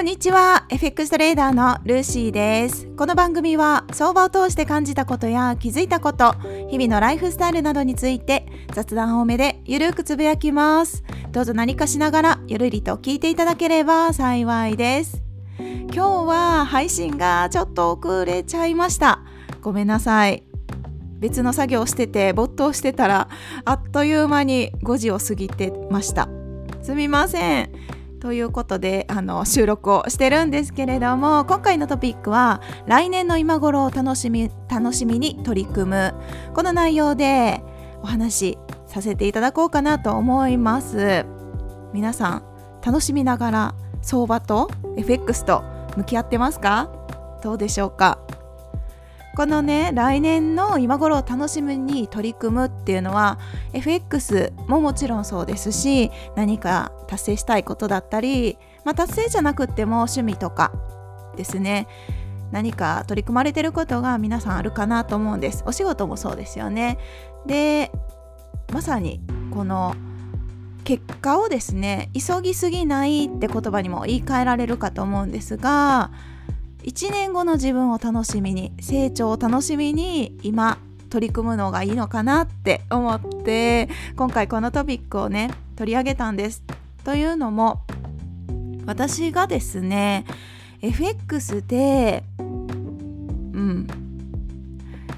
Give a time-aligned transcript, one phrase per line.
[0.00, 0.64] こんにちは。
[0.70, 2.86] FX トレーダーのルーシーです。
[2.96, 6.32] この番組は相場を通して感じたことや気づいたこと
[6.70, 11.04] 日々のライフスタイルなどについて雑談多めでゆるくつぶやきます。
[11.32, 15.22] どうぞ何かしながらゆるりと聞いていただければ幸いです。
[15.58, 19.20] 今日は配信がちょっと遅れちゃいました。
[19.60, 20.44] ごめんなさい。
[21.18, 23.28] 別の作業をしてて没頭してたら
[23.66, 26.30] あっという間に5時を過ぎてました。
[26.80, 27.99] すみません。
[28.20, 36.14] ということであの収録をしてるんですけれども今回のトピックは来年の今頃を楽しみ楽しみに取り組む。
[36.54, 37.62] この内容で
[38.02, 41.24] お話しさせていただこうかなと思います。
[41.92, 42.42] 皆さん
[42.84, 45.64] 楽しみながら相場と FX と
[45.96, 46.90] 向き合ってますか？
[47.42, 48.18] どうでしょうか？
[49.36, 53.38] このね来年の今頃を楽しみに取り組むっていうのは
[53.72, 60.72] FX ももちろんそうですし何か達成したいことだったり、まあ、達成じゃなくても趣味とか
[61.36, 61.86] ですね
[62.50, 65.62] 何か取り組まれてることが皆さんあるかなと思うんです。
[65.66, 66.98] お仕事もそうですよね。
[67.46, 67.92] で
[68.72, 69.20] まさに
[69.52, 69.94] この
[70.84, 76.10] 結果をですね急ぎすぎないって言葉にも言い換えられるかと思うんですが
[76.82, 80.78] 1年後の自分を楽しみに成長を楽しみに今
[81.10, 86.62] 取り組むのがいいのかなって思って今回このトピックをね取り上げたんです。
[87.04, 87.82] というのも
[88.86, 90.24] 私がですね
[90.80, 93.86] FX でうん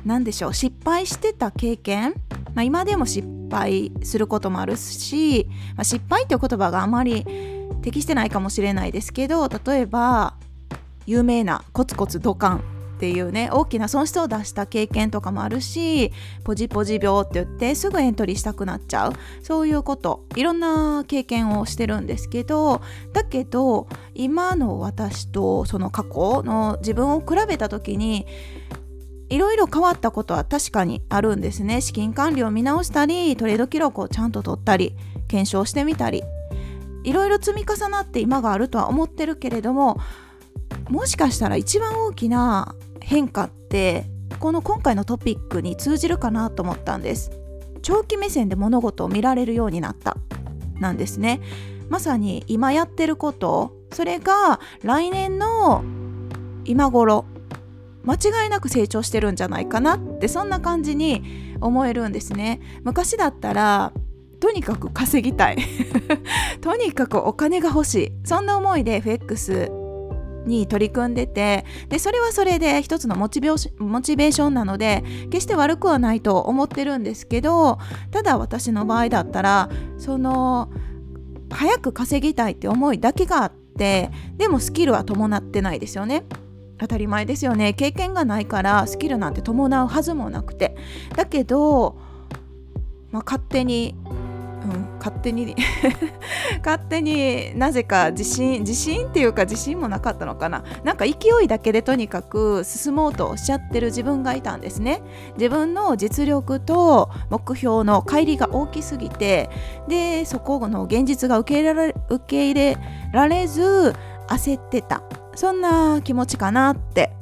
[0.04, 2.14] 何でしょう失敗してた経験、
[2.54, 7.24] まあ、今でも失敗することもあるし、まあ、失敗っていう言葉があまり
[7.82, 10.34] 適してないかもしれないですけど例えば
[11.06, 12.64] 有名なコツコツドカン
[13.02, 16.12] っていうね大きな損失を出した経験とかもあるし
[16.44, 19.12] ポジポジ病って言ってすぐエントリーしたくなっちゃう。
[19.42, 20.24] そういうこと。
[20.36, 22.80] いろんな経験をしてるんですけど
[23.12, 28.24] だけど今の私とその過去の自分を比べた時に
[29.28, 31.80] いろいろ変わったことは確かにあるんですね。
[31.80, 34.94] 資金管理を見直したりトレード記録をちゃんと取ったり
[35.26, 36.22] 検証してみたり。
[37.04, 39.98] いろいろ積み重なって今があるとは思ってるけれども
[40.92, 44.04] もしかしたら一番大きな変化って
[44.38, 47.30] この今回のトピックに通じるかなと思ったんです。
[47.80, 50.18] 長期目線で物事を見られるようになった。
[50.80, 51.40] なんですね。
[51.88, 55.82] まさに今やってることそれが来年の
[56.66, 57.24] 今頃
[58.04, 62.60] 間違いなく成長してるんじゃないかなってそんな感じに思えるんですね。
[62.84, 63.94] 昔だったら
[64.40, 65.56] とにかく稼ぎたい。
[66.60, 68.12] とにかくお金が欲しい。
[68.24, 69.81] そんな思いで FX
[70.46, 77.78] に取り組んでてでそれはそれで一つのモチベーションなので決して悪くはないと思ってるんですけど
[78.10, 80.70] ただ私の場合だったらその
[81.50, 86.24] 早く稼ぎたいって思いだけがあってでもスキルは伴ってないですよね。
[86.78, 90.76] 当たり前ですよね経験がないからスキルなんて伴うはずもなくて
[91.14, 91.96] だけど、
[93.12, 93.94] まあ、勝手に
[94.64, 95.56] うん、勝手に
[96.64, 100.62] 勝手になぜか自信自信っていうか自信もなかったのかな。
[100.84, 105.02] なんか勢いだけでとにかく進もうとおっしゃってる自分がいたんですね。
[105.36, 109.50] 自分の実力と目標の乖離が大きすぎて。
[109.88, 112.78] でそこの現実が受け入れ受け入れ
[113.12, 113.94] られず
[114.28, 115.02] 焦ってた。
[115.34, 117.12] そんな気持ちかなって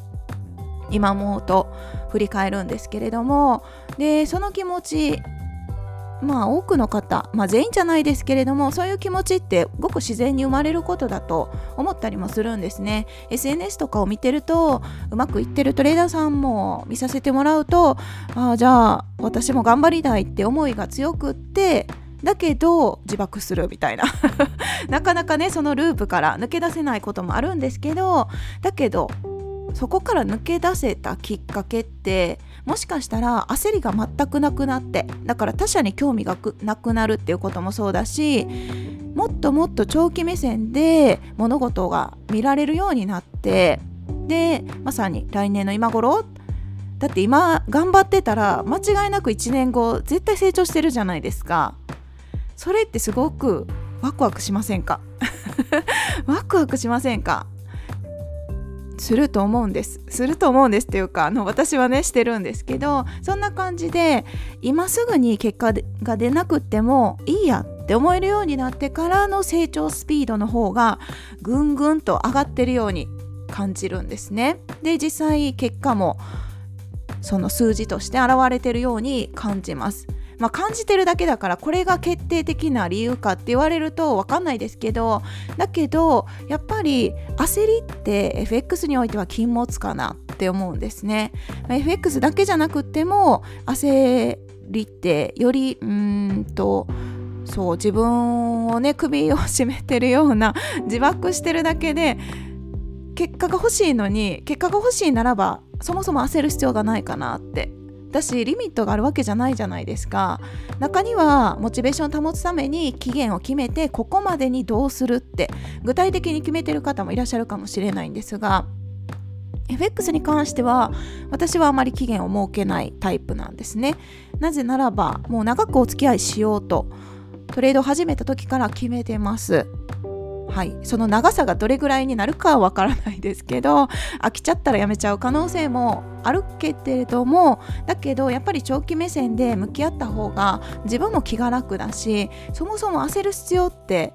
[0.90, 1.72] 今思うと
[2.10, 3.62] 振り返るんですけれども。
[3.96, 5.22] でその気持ち
[6.22, 13.06] まあ多くの方、まあ、全員じゃないですけれどもそういう気持ちってごく自然に生まれることだと思ったりもするんですね。
[13.30, 17.96] SNS とかを見てるとうまくいってるトレーダーさんも見させてもらうと
[18.34, 21.86] ああじゃあ私も頑張りたいって思いが強くって
[22.22, 24.04] だけど自爆するみたいな。
[24.88, 28.28] なかなかねそのループから抜け出せないこともあるんですけど
[28.62, 29.08] だけど
[29.74, 38.46] そこから抜け出せたきっかけってもしかしたら焦りが全くなくなってだから他者に興味がなくなるっていうこともそうだし
[39.14, 43.80] もっともっと長期目線で物事が見られるようになって
[44.28, 46.24] でまさに来年の今頃
[46.98, 51.74] だって今頑張ってたら間違いなく1年後絶対成長してるじゃないですか。
[52.56, 53.66] それってすごく
[54.02, 55.00] ワクワクしませんか？
[56.26, 57.46] ワクワクしませんか？
[59.00, 64.26] すると思うんですすると思うんですっていうかあの私はねしてるんですけどそんな感じで
[64.60, 70.98] 今すぐに結果が出なくってもいいやって思えるようになってからの成長スピードの方が
[71.40, 73.08] ぐんぐんと上がってるように
[73.50, 74.60] 感じるんですね。
[74.82, 76.18] で実際結果も
[77.22, 80.06] その数字として現れてるように感じます。
[80.40, 85.22] まあ、感じてるだけだからこれが決定的な理由かって言われると分かんないですけど
[85.58, 91.32] だけどやっぱり焦りって FX においては禁物かなって思うんですね。
[91.68, 94.38] FX だけじゃなくても焦
[94.68, 96.86] りってよりうんと
[97.44, 100.54] そう自分をね首を絞めてるような
[100.84, 102.16] 自爆してるだけで
[103.14, 107.70] 結果が欲しいのに結果が欲しいならばそもそも焦る必要がないかなって
[108.10, 110.40] だしリミットがあるわけじゃないじゃないですか。
[110.78, 115.50] 中にはモチベーションを保つために期限を決めてここまでにどうするって
[115.82, 118.66] 具体的に決めてる方もいらっしゃるかもしれないんですが
[119.68, 120.92] FX に関しては
[121.30, 123.94] 私はあまり期限を設けないタイプなんですね。
[124.40, 126.86] なぜならばもう長くお付き合いしようと
[127.48, 129.66] トレードを始めた時から決めてます。
[130.50, 133.84] はい、その長さがどれぐらいになるかはわからないですけど
[134.20, 144.12] 飽きちゃったらやめちゃう可能性もあるけれどもだけどやっぱり長期目線で向き合った方が自分も気が楽だしそもそも焦る必要って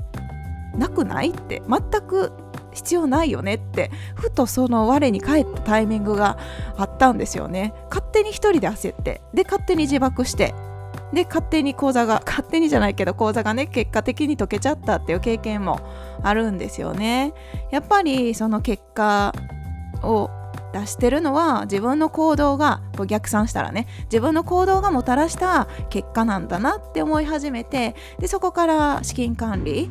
[0.78, 2.32] なくないって全く
[2.74, 6.38] 必要ないよねってふとその我に返ったタイミングが
[6.78, 7.74] あったんですよね。
[7.90, 10.54] 勝手に一人で焦ってで勝手に自爆して
[11.14, 15.80] で勝手に講座が 勝手にじゃないけど講座がね結果的に解けちゃったっていう経験も
[16.24, 17.34] あるんですよね。
[17.72, 19.34] やっぱりその結果
[20.04, 20.30] を
[20.74, 29.90] 出してるのは自分の行動が逆算したらね自分の行動がもたらした結果なんだなって思い始めてでそこから資金管理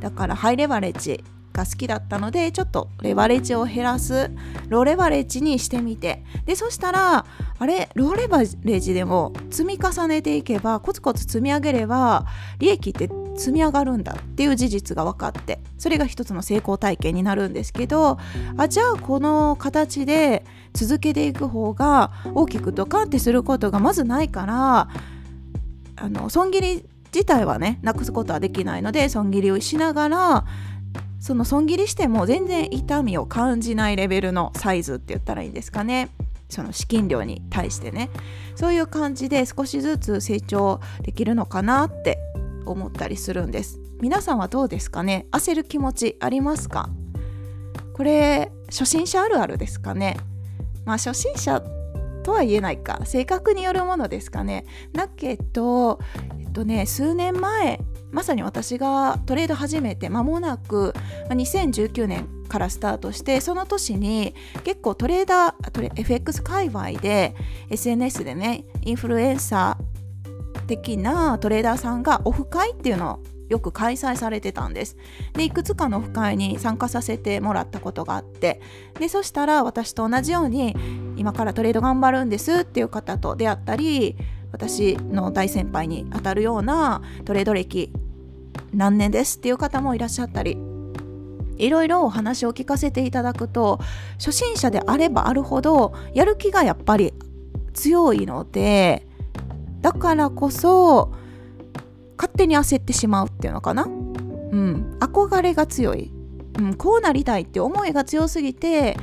[0.00, 1.24] だからハイレバレッジ
[1.56, 4.30] が好きだったのでちょっとレバレッジを減らす
[4.68, 6.22] ローレバレッジにしてみて。
[6.44, 7.26] でそしたら
[7.58, 12.26] あれローレバレッジでも積み重ねていけばコツコツ積み上げれば
[12.58, 18.18] 利益って積み上がるんだっていう事実が分かってそれが一つの成功体験になるんですけど
[18.56, 20.44] あじゃあこの形で
[20.74, 24.88] 続けていく方が大きくドカンってすることがまずないから
[25.96, 30.44] あの損切り自体はねなくすことはできないので損切りをしながら
[31.26, 36.10] その損切りしても全然痛みを感じないレベルのサイズって言ったらいいんですかね。
[36.48, 38.10] その資金量に対してね。
[38.54, 42.20] そういう感じで少しずつ成長できるのかなって
[42.64, 43.80] 思ったりするんです。
[44.00, 45.26] 皆さんはどうですかね。
[45.32, 46.90] 焦る気持ちありますか？
[47.92, 50.18] これ初心者あるあるですかね。
[50.84, 51.60] まあ初心者
[52.22, 53.00] とは言えないか。
[53.04, 54.64] 性格によるものですかね。
[54.92, 55.98] だけど
[56.38, 57.80] えっとね数年前
[58.10, 60.94] まさに私がトレード始めて間もなく
[61.28, 67.34] 2019年からスタートしてその年に結構トレーダートレ FX 界隈で
[67.70, 74.96] SNS でねインフルエンサー的なトレーダーさんがオフ会っていうのをよく開催されてたんです。
[75.34, 78.60] でいくつかのオフ会に参加させてもらったことがあって
[78.98, 80.74] でそしたら私と同じように
[81.16, 84.16] 今からトレード頑張るんですっていう方と出会ったり
[84.52, 87.92] 私の大先輩にあたるようなトレード歴
[88.72, 90.56] 何年ですっていう方もいらっしゃったり
[91.58, 93.80] いろいろお話を聞かせていただくと
[94.18, 97.12] 初心者であればあるほどやる気がやっぱり
[97.74, 99.06] 強いので
[99.80, 101.12] だからこそ
[102.16, 103.84] 勝手に焦ってしまうっていうのかな？
[103.84, 104.96] うん。
[105.00, 106.10] 憧れが強い、
[106.58, 108.96] うん、こうなりたいって思いが強すぎて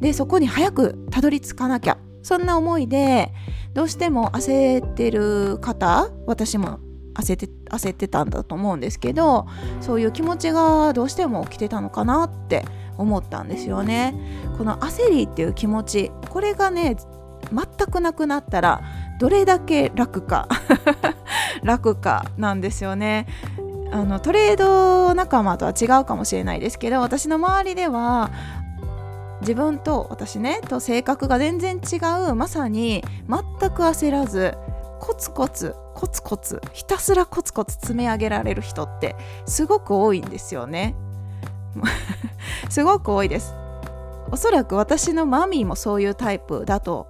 [0.00, 1.98] でそこに早くたどり着かなきゃ。
[2.22, 3.32] そんな思いで
[3.74, 6.80] どうしても焦ってる方私も
[7.14, 9.46] 焦って焦ってたんだと思うんですけど
[9.80, 12.64] そういう気持ちがどうしても起きてたのかなって
[12.98, 14.14] 思ったんですよね。
[14.56, 16.96] この焦りっていう気持ちこれがね
[17.52, 18.82] 全くなくなったら
[19.20, 20.48] どれだけ楽か
[21.62, 23.26] 楽かなんですよね。
[23.92, 28.30] あのトレード仲間とは違うかもしれないですけど私の周りでは
[29.40, 31.96] 自分と私ねと性格が全然違
[32.28, 33.04] うまさに
[33.60, 34.54] 全く焦らず
[35.00, 40.96] コツコツコツコツひたすらコツコツ積み上げられる人ってすごく多いんですよね。
[42.68, 43.54] すごく多いです。
[44.30, 47.08] おそらく私のマミーもそういうタイプだと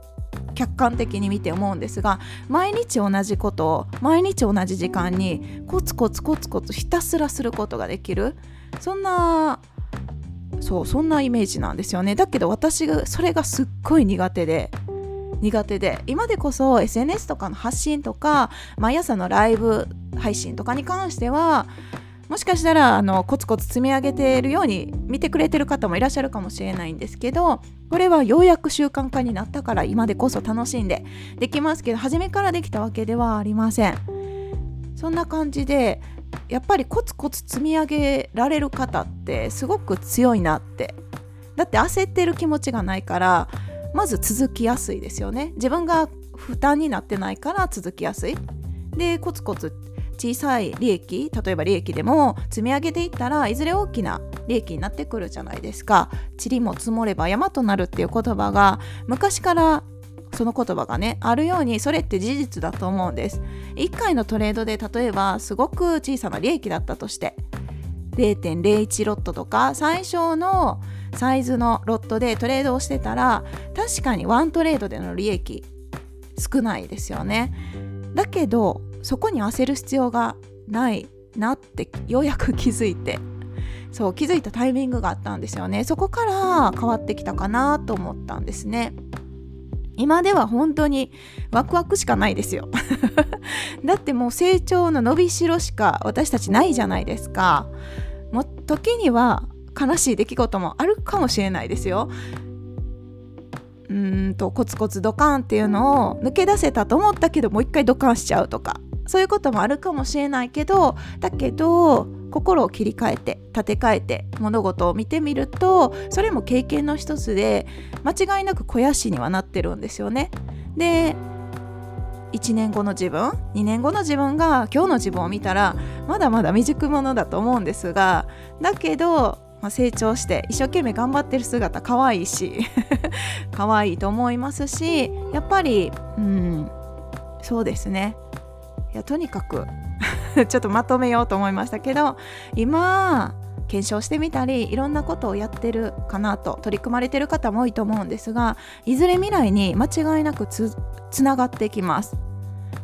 [0.54, 8.36] 客観的に見て思うんですが毎日同じことを毎日同じ時間にコツコツコツコツひたすらすることができる。
[8.80, 9.60] そんな
[10.60, 12.14] そうそんなイメージなんですよね。
[12.14, 14.70] だけど私がそれがすっごい苦手で。
[15.44, 16.02] 苦手で。
[16.06, 19.86] 今でこそ SNS とかの発信とか毎朝のライブ
[20.16, 21.66] 配信とかに関しては
[22.28, 27.60] もしかしたらあのコツコツ積み上げているように見てくれてる方もいらっしゃるかもしれないんですけど
[27.90, 31.04] これはようやく習慣化になったから今でこそ楽しんで
[31.38, 33.98] できますけど初めからできたわけではありません。
[34.96, 36.00] そんな感じで
[36.48, 40.94] やっぱりコツコツ積み上げられる方ってすごく強いなって。
[41.56, 43.48] だって焦ってる気持ちがないから
[43.94, 45.52] まず続きやすいですよね。
[45.54, 48.36] 自分が負担になってないから続きやすい。
[48.96, 49.72] でコツコツ
[50.18, 56.10] 小さい利益例えば利益でも積み上げていったらいずれ大きな利益になってくるじゃないですか。
[56.42, 59.84] 塵も積もれば山となるっていう言葉が昔から
[60.34, 63.40] その言葉がねあるようにそれって事実だと思うんです。
[63.76, 67.36] 1回のトレードで例えばすごく小さな利益だったとして
[68.14, 70.80] 0.01ロットとか最小の
[71.14, 73.44] サイズのロットでトレードをしてたら
[73.74, 75.64] 確かにワントレードでの利益
[76.38, 77.54] 少ないですよね。
[78.14, 80.36] だけどそこに焦る必要が
[80.68, 83.18] ないなってようやく気づいて。
[83.94, 85.84] そう気づいたタイミングがあったんですよね。
[85.84, 88.92] そこから変わってきたかなと思ったんですね。
[89.96, 91.12] 今では本当に
[91.52, 92.68] ワクワクしかないですよ。
[93.84, 97.68] だってもう成長の伸びしろしか私たちないじゃないですか。
[98.66, 102.08] 時には悲しい出来事もあるかもしれないですよ
[103.88, 117.66] うんとコツコツドカンっていうのを抜け出せたと思ったけどもう一回ドカンしちゃうとかそういうこともあるかもしれないけどだけど心を切り替えて立て替えて物事を見てみるとそれも経験の一つで
[118.02, 120.30] 間違いなく肥やしにはなってるんですよね。
[120.76, 121.14] で
[122.34, 125.76] 1年後の自分2年後の自分が今日の自分を見たら
[126.08, 128.26] まだまだ未熟者だと思うんですが
[128.60, 132.58] だけど、まあ、成長して一生懸命頑張ってる姿可愛いし
[133.54, 136.68] 可愛いと思いますしやっぱりうん
[137.40, 138.16] そうですね。
[138.94, 139.66] いやとにかく
[140.48, 142.16] ちょっとまとめようと思いましたけど
[142.54, 143.34] 今
[143.74, 150.76] 検証してみたりいろんなことをやってるかなと取り組まれてる方も多いと思うんですがいずれ未来に間違いなくつ
[151.24, 152.16] ながってきます。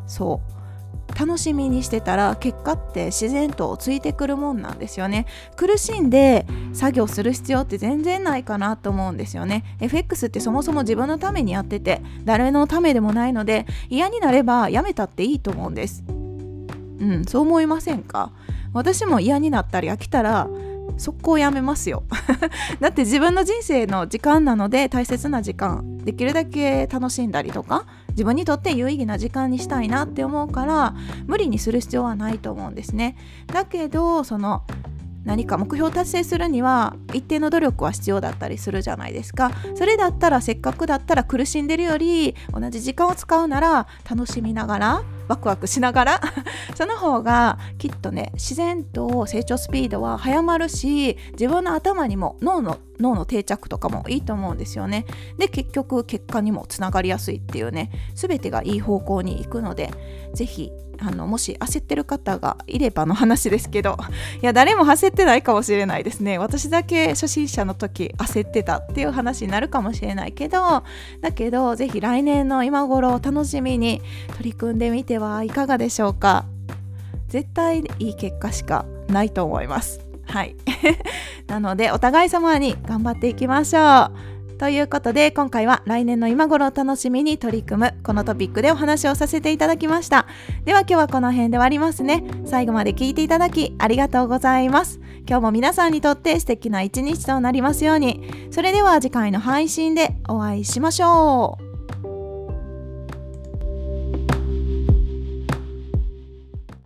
[0.09, 1.19] そう。
[1.19, 5.27] 楽しみにしてたら結果って自然とついてくるもんなんですよね。
[5.55, 9.65] 苦しんで作業する必要って全然ないかなと思うんですよね。
[9.81, 16.03] FX ってそもそも自分のためにやってて誰のためでもないので嫌になればやめたっていいと思うんです。
[16.09, 18.33] うんそう思いませんか？
[18.73, 20.49] 私も嫌になったり飽きたら
[21.01, 22.05] 速攻やめますよ。
[22.79, 30.95] だって自分の人生の時間なので大切な時間できるだけ楽しんだりとか自分にとって有意義な時間にしたいなって思うから
[31.27, 33.17] 無理にする必要はないと思うんですね。
[33.47, 34.63] だけどその
[35.25, 39.51] 何か目標を達成するには一定の努力は必要だったりするじゃないですか。
[39.75, 46.21] それだったらせっかくだったら苦しんでるより同じ時間を使うなら楽しみながらワクワクしながら
[46.75, 55.07] その方がきっとね自然と成長スピードは早まるし自分の頭にも脳の脳の定着とかもいいと思うんですよね。
[55.39, 59.91] で結局結果にもつながりやすいっていうね全てがいい方向に行くので
[60.35, 63.97] 是非あのもし焦ってる方がいればの話ですけど
[64.43, 66.39] いや誰も焦ってないかもしれないですね。
[66.39, 70.85] 私だけ初心者の時焦ってたっていう話になるかもしれないけど
[71.21, 74.03] だけど是非来年の今頃を楽しみに
[74.37, 76.45] 取り組んでみてはいかがでしょうか。
[77.29, 80.01] 絶対いい結果しかないと思います。
[80.27, 80.57] はい。
[81.47, 84.11] なのでお互い様に頑張っていきましょ
[84.57, 84.59] う。
[84.59, 90.27] ということで今回は来年の今頃を楽しみに取り組むこのトピックでお話をさせていただきました。
[90.65, 92.25] では今日はこの辺で終わりますね。
[92.45, 95.01] 最後まで聞いていただきありがとうございます。
[95.31, 98.49] 今日も皆さんにとって素敵な一日となりますように。
[98.51, 101.70] それでは次回の配信でお会いしましょう。